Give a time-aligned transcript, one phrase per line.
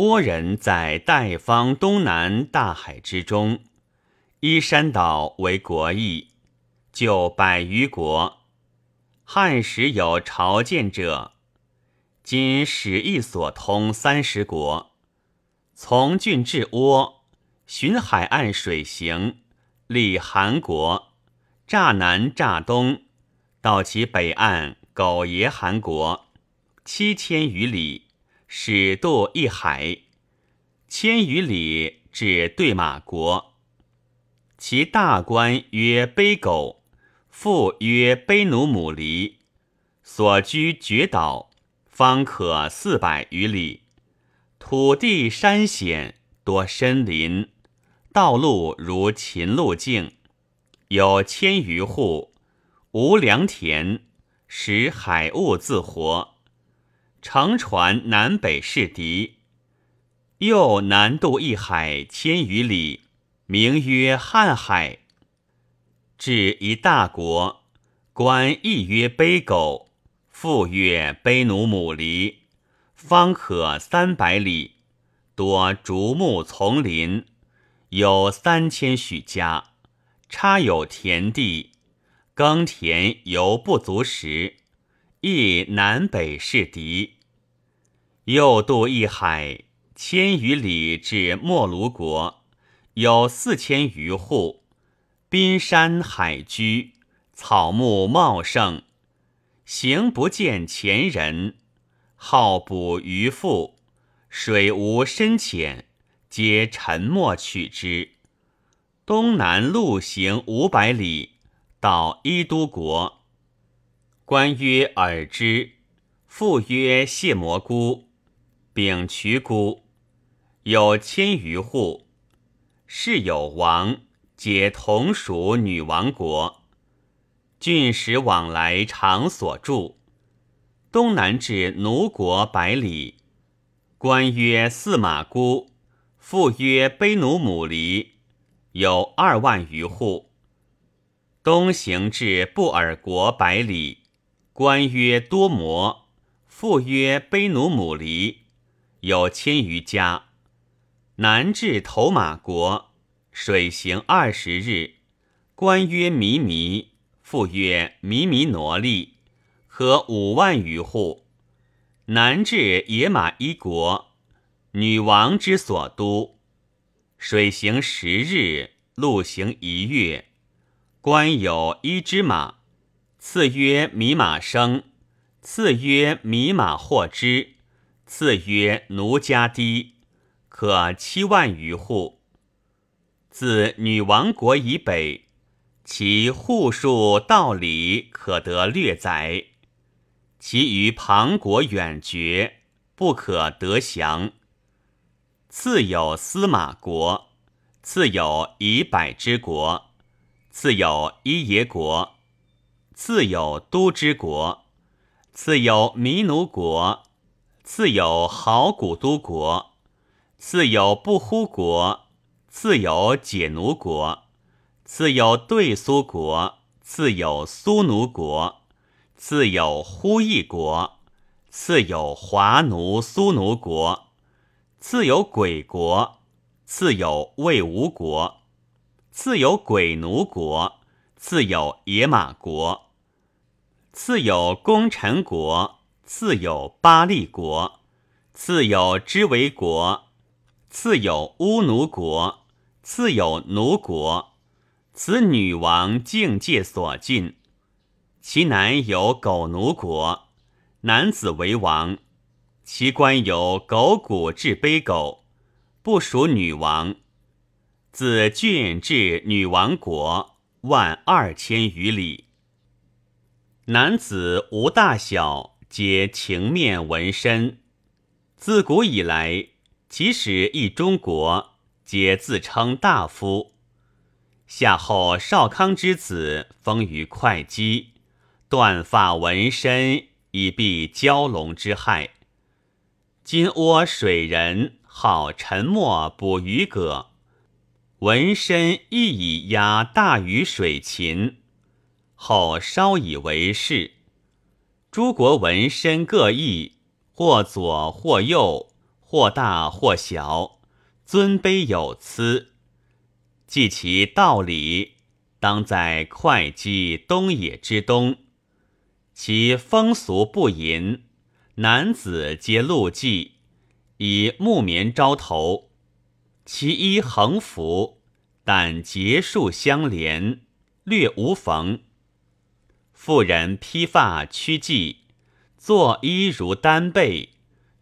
[0.00, 3.60] 倭人在代方东南大海之中，
[4.40, 6.28] 依山岛为国邑，
[6.90, 8.38] 就百余国。
[9.24, 11.32] 汉时有朝见者，
[12.22, 14.92] 今史亦所通三十国。
[15.74, 17.16] 从郡至倭，
[17.66, 19.40] 循海岸水行，
[19.86, 21.12] 历韩国，
[21.66, 23.02] 乍南乍东，
[23.60, 26.24] 到其北岸苟延韩国，
[26.86, 28.06] 七千余里，
[28.52, 29.98] 始渡一海，
[30.88, 33.54] 千余里至对马国。
[34.58, 36.82] 其大官曰卑狗。
[37.28, 39.38] 父曰卑奴母离，
[40.02, 41.50] 所居绝岛，
[41.86, 43.82] 方可四百余里。
[44.58, 47.50] 土地山险，多深林，
[48.12, 50.14] 道路如秦路径，
[50.88, 52.34] 有千余户，
[52.90, 54.00] 无良田，
[54.48, 56.29] 使海物自活。
[57.22, 59.36] 乘船南北是敌，
[60.38, 63.00] 又南渡一海千余里，
[63.44, 65.00] 名曰瀚海。
[66.16, 67.62] 至一大国，
[68.14, 69.90] 官亦曰卑狗，
[70.30, 72.38] 父曰卑奴母离，
[72.94, 74.76] 方可三百里，
[75.34, 77.26] 多竹木丛林，
[77.90, 79.72] 有三千许家，
[80.30, 81.72] 插有田地，
[82.32, 84.56] 耕田犹不足食，
[85.22, 87.16] 亦南北是敌。
[88.24, 92.42] 又渡一海千余里至莫卢国，
[92.94, 94.62] 有四千余户。
[95.28, 96.94] 滨山海居，
[97.34, 98.82] 草木茂盛，
[99.66, 101.56] 行不见前人。
[102.16, 103.76] 好捕鱼腹，
[104.30, 105.84] 水无深浅，
[106.28, 108.12] 皆沉没取之。
[109.04, 111.32] 东南路行五百里，
[111.78, 113.19] 到伊都国。
[114.30, 115.72] 官曰尔之，
[116.28, 118.10] 父曰谢蘑菇，
[118.72, 119.82] 丙渠菇，
[120.62, 122.06] 有千余户，
[122.86, 124.02] 世有王。
[124.36, 126.62] 皆同属女王国，
[127.58, 129.98] 郡使往来常所住。
[130.92, 133.16] 东南至奴国百里，
[133.98, 135.72] 官曰司马姑，
[136.18, 138.12] 父曰卑奴母离，
[138.70, 140.30] 有二万余户。
[141.42, 143.99] 东行至布尔国百里，
[144.60, 146.10] 官曰多摩，
[146.46, 148.40] 父曰卑奴母离，
[149.00, 150.24] 有千余家。
[151.14, 152.90] 南至头马国。
[153.32, 154.96] 水行二十日，
[155.54, 156.90] 官曰弥弥，
[157.22, 159.14] 父曰弥弥挪利，
[159.66, 161.24] 合五万余户。
[162.04, 164.12] 南至野马一国，
[164.72, 166.38] 女王之所都。
[167.16, 170.26] 水行十日，路行一月。
[171.00, 172.56] 官有一只马，
[173.22, 174.82] 次曰弥马生，
[175.42, 177.50] 次曰弥马获之，
[178.06, 179.96] 次曰奴家低，
[180.48, 182.22] 可七万余户。
[183.30, 185.26] 自女王国以北，
[185.84, 189.48] 其户数道理可得略载；
[190.38, 192.60] 其余旁国远绝，
[192.94, 194.32] 不可得降。
[195.50, 197.28] 次有司马国，
[197.82, 199.90] 次有以百之国，
[200.50, 202.14] 次有伊耶国，
[203.02, 204.66] 自有都之国，
[205.32, 207.02] 自有弥奴国，
[207.62, 209.70] 自有好古都国，
[210.36, 212.02] 自有不呼国。
[212.46, 214.24] 自有解奴国，
[214.84, 218.60] 自有对苏国，自有苏奴国，
[219.16, 220.98] 自有呼义国，
[221.48, 224.08] 自有华奴苏奴国，
[224.78, 226.18] 自有鬼国，
[226.66, 228.42] 自有魏吴国，
[229.10, 230.74] 自有鬼奴国，
[231.16, 232.89] 自有野马国，
[233.92, 237.80] 次有功臣国，次有巴利国，
[238.32, 240.04] 次有支维国，
[240.68, 242.38] 次有乌奴国。
[242.82, 244.38] 次有奴国，
[244.94, 247.36] 此女王境界所尽。
[248.20, 250.28] 其南有狗奴国，
[250.80, 251.98] 男子为王。
[252.64, 255.26] 其官有狗骨至卑狗，
[255.82, 256.96] 不属女王。
[257.92, 262.29] 自郡至女王国，万二千余里。
[263.72, 267.60] 男子无大小，皆情面纹身。
[268.34, 269.50] 自古以来，
[269.88, 271.52] 即使一中国。
[271.84, 273.52] 皆自称大夫。
[274.48, 277.92] 夏后少康之子封于会稽，
[278.48, 282.10] 断发纹身以避蛟龙之害。
[283.22, 287.10] 今窝水人好沉默捕鱼葛，
[288.00, 291.39] 纹身亦以压大鱼水禽。
[292.22, 293.92] 后稍以为是。
[294.90, 296.74] 诸国纹身各异，
[297.12, 298.70] 或左或右，
[299.00, 300.60] 或大或小，
[301.06, 302.52] 尊卑有疵。
[303.46, 304.96] 记其道理，
[305.40, 308.18] 当在会稽东野之东。
[309.14, 311.04] 其风俗不淫，
[311.54, 313.30] 男子皆露髻，
[313.96, 315.70] 以木棉招头。
[316.44, 318.02] 其衣横幅，
[318.44, 320.42] 但结束相连，
[320.84, 321.80] 略无缝。
[323.02, 324.96] 妇人披发屈髻，
[325.56, 327.30] 作衣如单被，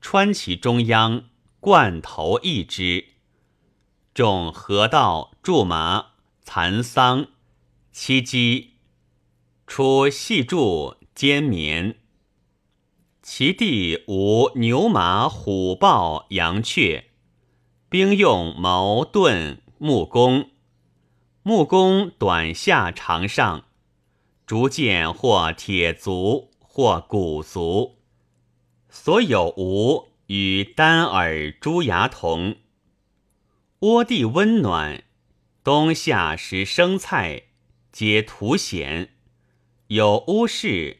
[0.00, 1.26] 穿其中央，
[1.60, 3.04] 冠头一之。
[4.12, 6.06] 众河道、苎麻、
[6.42, 7.28] 蚕桑、
[7.92, 8.72] 漆鸡，
[9.68, 11.94] 出细柱兼棉。
[13.22, 17.12] 其地无牛马虎豹羊雀，
[17.88, 20.50] 兵用矛盾木弓，
[21.44, 23.66] 木弓短下长上。
[24.46, 27.96] 竹剑或铁足，或骨足，
[28.90, 32.56] 所有无与单耳珠牙同。
[33.78, 35.04] 窝地温暖，
[35.62, 37.44] 冬夏食生菜，
[37.90, 39.14] 皆图显。
[39.86, 40.98] 有屋室，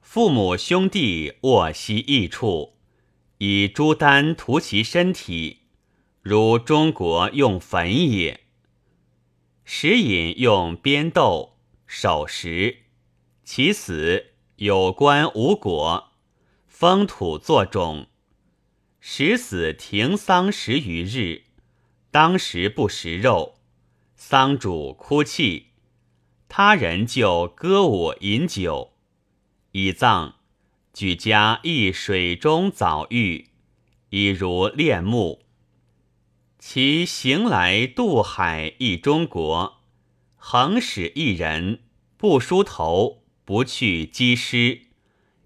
[0.00, 2.76] 父母兄弟卧息一处，
[3.38, 5.62] 以朱丹涂其身体，
[6.22, 8.42] 如中国用粉也。
[9.64, 11.57] 食饮用边豆。
[11.90, 12.82] 守时，
[13.44, 14.26] 其死
[14.56, 16.12] 有关无果，
[16.66, 18.08] 封土作种。
[19.00, 21.44] 时死停丧十余日，
[22.10, 23.54] 当时不食肉，
[24.14, 25.68] 丧主哭泣，
[26.46, 28.92] 他人就歌舞饮酒。
[29.72, 30.34] 以葬，
[30.92, 33.48] 举家一水中早浴，
[34.10, 35.40] 以如恋木。
[36.58, 39.77] 其行来渡海忆中国。
[40.40, 41.80] 横使一人
[42.16, 44.82] 不梳头，不去积尸，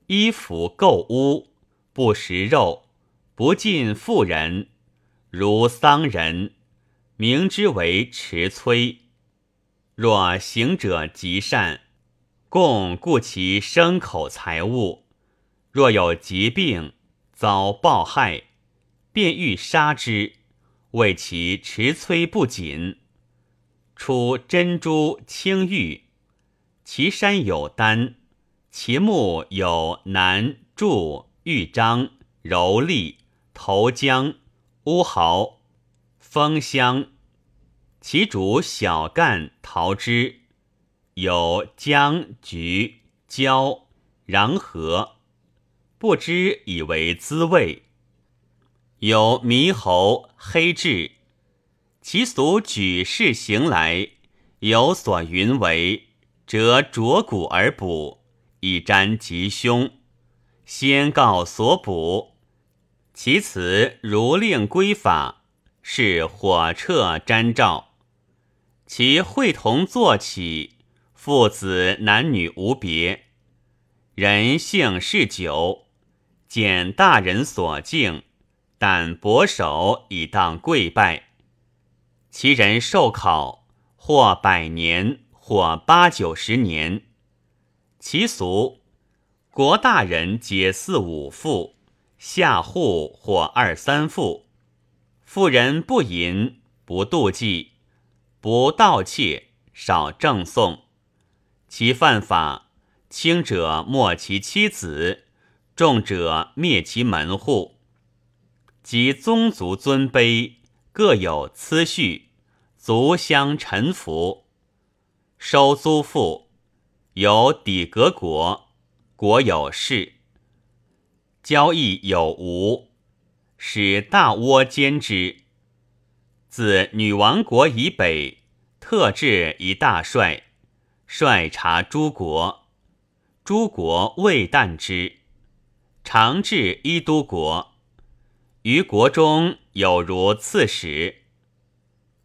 [0.06, 1.48] 衣服垢污，
[1.92, 2.84] 不食肉，
[3.34, 4.68] 不近妇人，
[5.30, 6.52] 如丧人，
[7.16, 8.98] 名之为持催。
[9.94, 11.80] 若行者极善，
[12.48, 15.06] 共顾其牲口财物；
[15.70, 16.92] 若有疾病，
[17.32, 18.44] 遭暴害，
[19.12, 20.34] 便欲杀之，
[20.92, 22.98] 为其持催不谨。
[24.04, 26.06] 出珍珠青玉，
[26.84, 28.16] 其山有丹，
[28.68, 32.10] 其木有南柱、玉章、
[32.42, 33.18] 柔丽、
[33.54, 34.34] 头江、
[34.86, 35.60] 乌毫、
[36.18, 37.12] 枫香，
[38.00, 40.40] 其主小干桃枝，
[41.14, 43.86] 有姜、橘、椒、
[44.26, 45.12] 瓤核，
[45.98, 47.84] 不知以为滋味。
[48.98, 51.12] 有猕猴、黑痣。
[52.02, 54.08] 其俗举世行来，
[54.58, 56.08] 有所云为，
[56.48, 58.24] 则着骨而补，
[58.58, 59.88] 以沾吉凶。
[60.66, 62.32] 先告所补，
[63.14, 65.44] 其辞如令归法，
[65.80, 67.92] 是火彻瞻照。
[68.84, 70.78] 其会同坐起，
[71.14, 73.26] 父子男女无别。
[74.16, 75.86] 人性嗜酒，
[76.48, 78.24] 见大人所敬，
[78.76, 81.28] 但薄手以当跪拜。
[82.32, 87.02] 其人受考，或百年，或八九十年。
[87.98, 88.80] 其俗，
[89.50, 91.76] 国大人皆四五妇，
[92.16, 94.46] 下户或二三妇。
[95.26, 97.72] 妇人不淫，不妒忌，
[98.40, 100.84] 不盗窃，少赠送。
[101.68, 102.70] 其犯法，
[103.10, 105.26] 轻者没其妻子，
[105.76, 107.76] 重者灭其门户。
[108.82, 110.54] 及宗族尊卑。
[110.94, 112.31] 各有次序，
[112.84, 114.48] 足相臣服。
[115.38, 116.50] 收租赋，
[117.12, 118.70] 有抵革国，
[119.14, 120.14] 国有事。
[121.44, 122.90] 交易有无，
[123.56, 125.44] 使大倭兼之。
[126.48, 128.38] 自女王国以北，
[128.80, 130.42] 特制一大帅，
[131.06, 132.66] 率察诸国，
[133.44, 135.18] 诸国未惮之。
[136.02, 137.74] 常治一都国，
[138.62, 139.58] 于国中。
[139.74, 141.21] 有如刺史，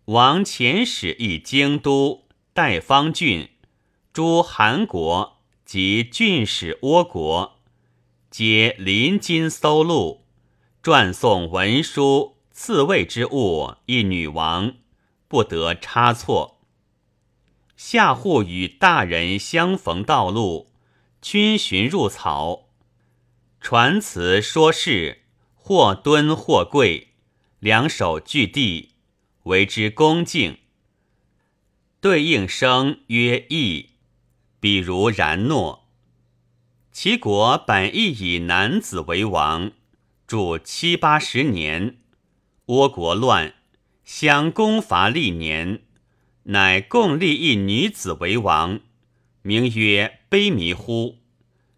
[0.08, 3.50] 王遣使诣京都、代方郡、
[4.14, 7.60] 诸韩国及郡使倭国，
[8.32, 10.24] 皆临津搜录，
[10.82, 14.76] 撰送文书、赐位之物，一女王
[15.28, 16.62] 不得差错。
[17.76, 20.72] 下户与大人相逢道路，
[21.22, 22.70] 君寻入曹，
[23.60, 25.24] 传词说事，
[25.54, 27.10] 或蹲或跪。
[27.60, 28.94] 两手据地，
[29.48, 30.58] 为之恭敬。
[32.00, 33.90] 对应声曰义，
[34.60, 35.90] 比如然诺。
[36.92, 39.72] 其国本意以男子为王，
[40.26, 41.98] 住七八十年，
[42.68, 43.54] 倭国乱，
[44.04, 45.82] 相攻伐历年，
[46.44, 48.80] 乃共立一女子为王，
[49.42, 51.20] 名曰卑弥呼，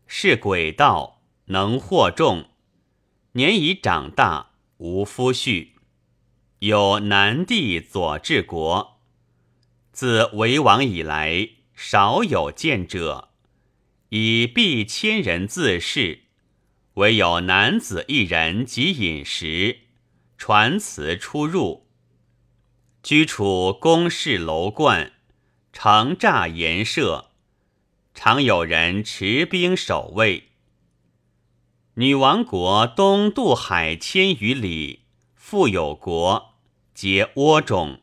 [0.05, 2.49] 是鬼道，能惑众，
[3.33, 5.69] 年已长大，无夫婿。
[6.59, 8.99] 有南帝左治国，
[9.93, 13.29] 自为王以来，少有见者，
[14.09, 16.23] 以必千人自侍，
[16.95, 19.83] 唯有男子一人及饮食，
[20.37, 21.87] 传辞出入，
[23.01, 25.13] 居处宫室楼观，
[25.71, 27.29] 城栅严设，
[28.13, 30.49] 常有人持兵守卫。
[31.93, 35.05] 女王国东渡海千余里，
[35.49, 36.59] 复有国。
[36.93, 38.01] 皆倭种，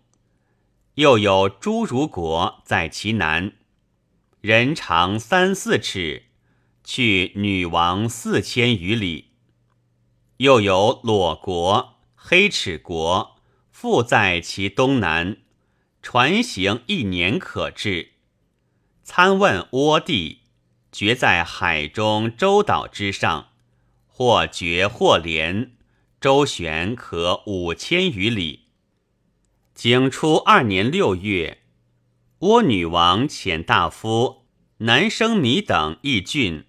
[0.95, 3.53] 又有诸如国在其南，
[4.41, 6.25] 人长三四尺，
[6.83, 9.35] 去女王四千余里。
[10.39, 13.37] 又有裸国、黑齿国，
[13.71, 15.37] 复在其东南，
[16.03, 18.15] 船行一年可至。
[19.05, 20.41] 参问倭地，
[20.91, 23.51] 绝在海中洲岛之上，
[24.09, 25.76] 或绝或连，
[26.19, 28.69] 周旋可五千余里。
[29.75, 31.59] 景初二年六月，
[32.41, 34.47] 倭女王遣大夫
[34.79, 36.65] 南生米等义郡，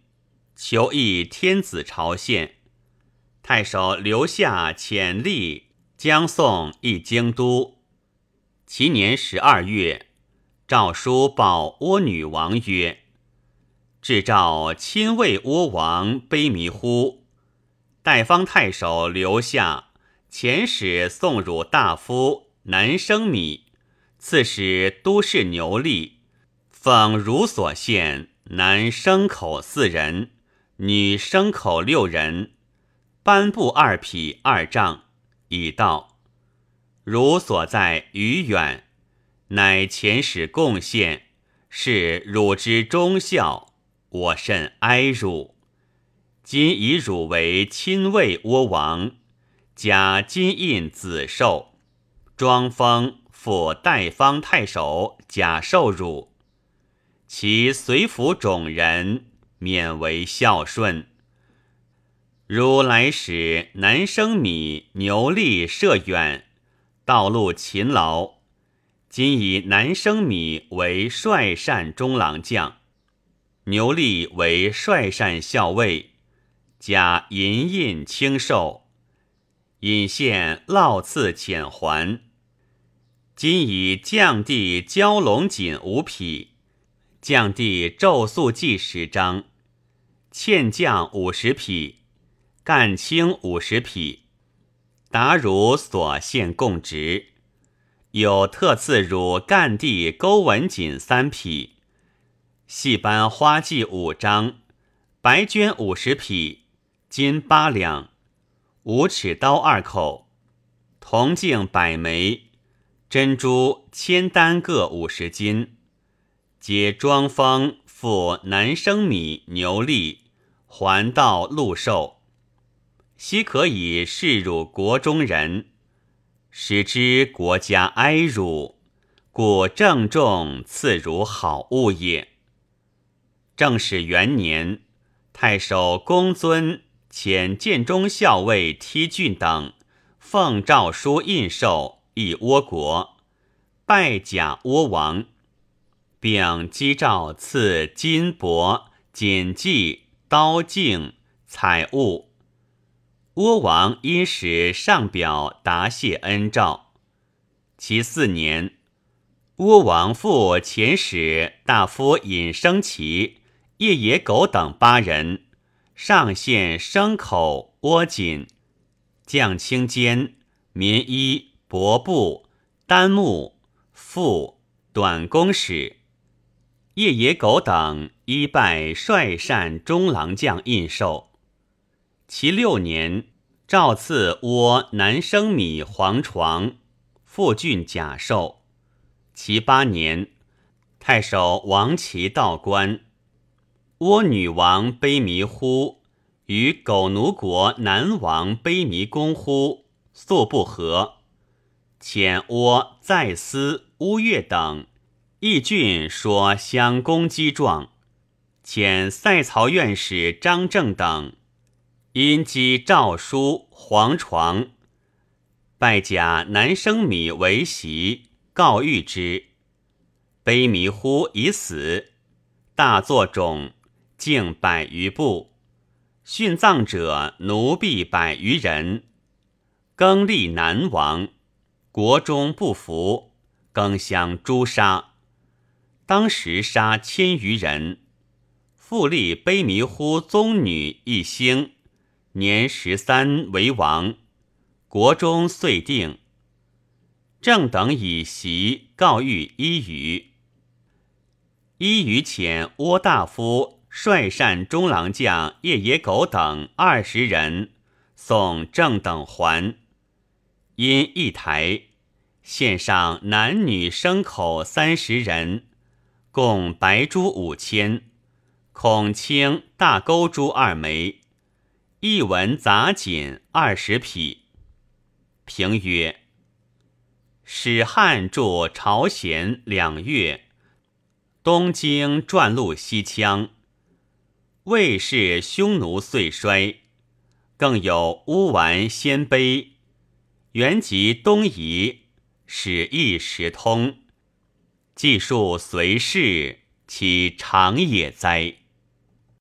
[0.53, 2.55] 求诣天子朝献。
[3.41, 5.63] 太守留下遣吏
[5.95, 7.77] 将送诣京都。
[8.65, 10.07] 其年十二月，
[10.67, 12.99] 诏书报倭女王曰
[14.01, 17.26] ：“至诏亲卫倭王卑弥乎？
[18.07, 19.89] 代方太守留下
[20.31, 23.65] 遣使送汝大夫。”男生米，
[24.17, 26.19] 刺史都市牛力，
[26.69, 30.31] 奉如所献，男牲口四人，
[30.77, 32.53] 女牲口六人，
[33.23, 35.03] 颁布二匹二丈，
[35.49, 36.17] 已到。
[37.03, 38.85] 汝所在于远，
[39.49, 41.23] 乃遣使贡献，
[41.69, 43.73] 是汝之忠孝，
[44.07, 45.56] 我甚哀汝。
[46.49, 49.11] 今以汝为亲卫倭王，
[49.75, 51.73] 加金印子寿。
[52.37, 56.31] 庄封复代方太守，假受辱。
[57.27, 59.25] 其随府种人，
[59.59, 61.07] 免为孝顺。
[62.45, 66.45] 如来使南生米牛力涉远，
[67.03, 68.35] 道路勤劳。
[69.09, 72.77] 今以南生米为帅善中郎将，
[73.65, 76.11] 牛力为帅善校尉，
[76.79, 78.83] 加银印轻寿，
[79.79, 82.21] 引献烙赐遣还。
[83.35, 86.53] 今以降地蛟龙锦五匹，
[87.21, 89.45] 降地咒素记十张，
[90.31, 91.97] 欠将五十匹，
[92.63, 94.23] 干青五十匹，
[95.11, 97.33] 达汝所献供职。
[98.11, 101.75] 有特赐汝干地钩纹锦三匹，
[102.65, 104.59] 细斑花髻五张，
[105.21, 106.66] 白绢五十匹，
[107.09, 108.09] 金八两，
[108.83, 110.27] 五尺刀二口，
[110.99, 112.43] 铜镜百枚。
[113.09, 115.77] 珍珠千单各五十斤，
[116.59, 120.25] 皆装封付南生米牛力，
[120.67, 122.17] 还道禄寿。
[123.15, 125.69] 悉可以示汝国中人，
[126.51, 128.77] 使之国家哀汝，
[129.31, 132.27] 故郑重赐汝好物也。
[133.55, 134.81] 正始元年，
[135.31, 136.81] 太守公尊
[137.19, 139.73] 遣建中校尉梯俊等，
[140.19, 141.97] 奉诏书印绶。
[142.13, 143.15] 以倭国，
[143.87, 145.25] 拜假倭王，
[146.19, 151.13] 并击诏赐金帛、锦记、刀镜、
[151.47, 152.29] 彩物。
[153.33, 156.91] 倭王因使上表答谢恩诏。
[157.79, 158.75] 其四年，
[159.57, 163.37] 倭王复遣使大夫尹生齐、
[163.77, 165.46] 叶野狗等八人，
[165.97, 168.47] 上献牲口、倭锦、
[169.25, 170.35] 将青笺、
[170.71, 171.55] 棉衣。
[171.69, 172.45] 帛布、
[172.85, 173.59] 丹木、
[173.91, 174.61] 副
[174.93, 175.97] 短弓使、
[176.93, 181.31] 夜野狗等一拜帅善中郎将印绶。
[182.25, 183.25] 其六年，
[183.67, 186.77] 诏赐倭南生米黄床，
[187.25, 188.61] 复郡甲寿。
[189.33, 190.29] 其八年，
[191.01, 193.01] 太守王齐道官，
[193.99, 196.03] 倭女王卑弥呼
[196.45, 201.15] 与狗奴国南王卑弥公呼素不和。
[201.99, 204.85] 遣倭在司乌越等
[205.39, 207.89] 义郡说相攻击状，
[208.63, 211.33] 遣塞曹院使张正等
[212.13, 214.67] 因击诏书黄床，
[215.79, 219.45] 拜假南生米为席，告谕之。
[220.43, 222.11] 悲弥乎已死，
[222.75, 223.71] 大作冢，
[224.17, 225.53] 径百余步。
[226.25, 229.03] 殉葬者奴婢百余人，
[229.95, 231.29] 更立南王，
[231.91, 233.31] 国中不服，
[233.71, 235.11] 更相诛杀。
[236.05, 237.99] 当时杀千余人。
[238.75, 241.73] 复立卑弥呼宗女一星，
[242.33, 244.15] 年十三为王，
[244.87, 246.19] 国中遂定。
[247.41, 250.27] 正等以袭告谕伊予，
[251.79, 253.76] 伊予遣倭大夫。
[253.99, 257.71] 率善中郎将叶野狗等二十人
[258.15, 259.75] 送正等还，
[260.75, 261.81] 因一台
[262.43, 265.65] 献上男女牲口三十人，
[266.29, 268.03] 共白珠五千，
[268.71, 271.21] 孔青大钩珠二枚，
[272.01, 274.43] 一文杂锦二十匹。
[275.45, 276.17] 评曰：
[277.43, 280.45] 使汉驻朝鲜两月，
[281.41, 283.49] 东京转路西羌。
[284.67, 286.79] 魏氏匈奴遂衰，
[287.55, 289.67] 更有乌丸鲜卑，
[290.51, 291.99] 原籍东夷，
[292.45, 293.99] 使一时通。
[294.93, 298.55] 记述随氏，其长也哉！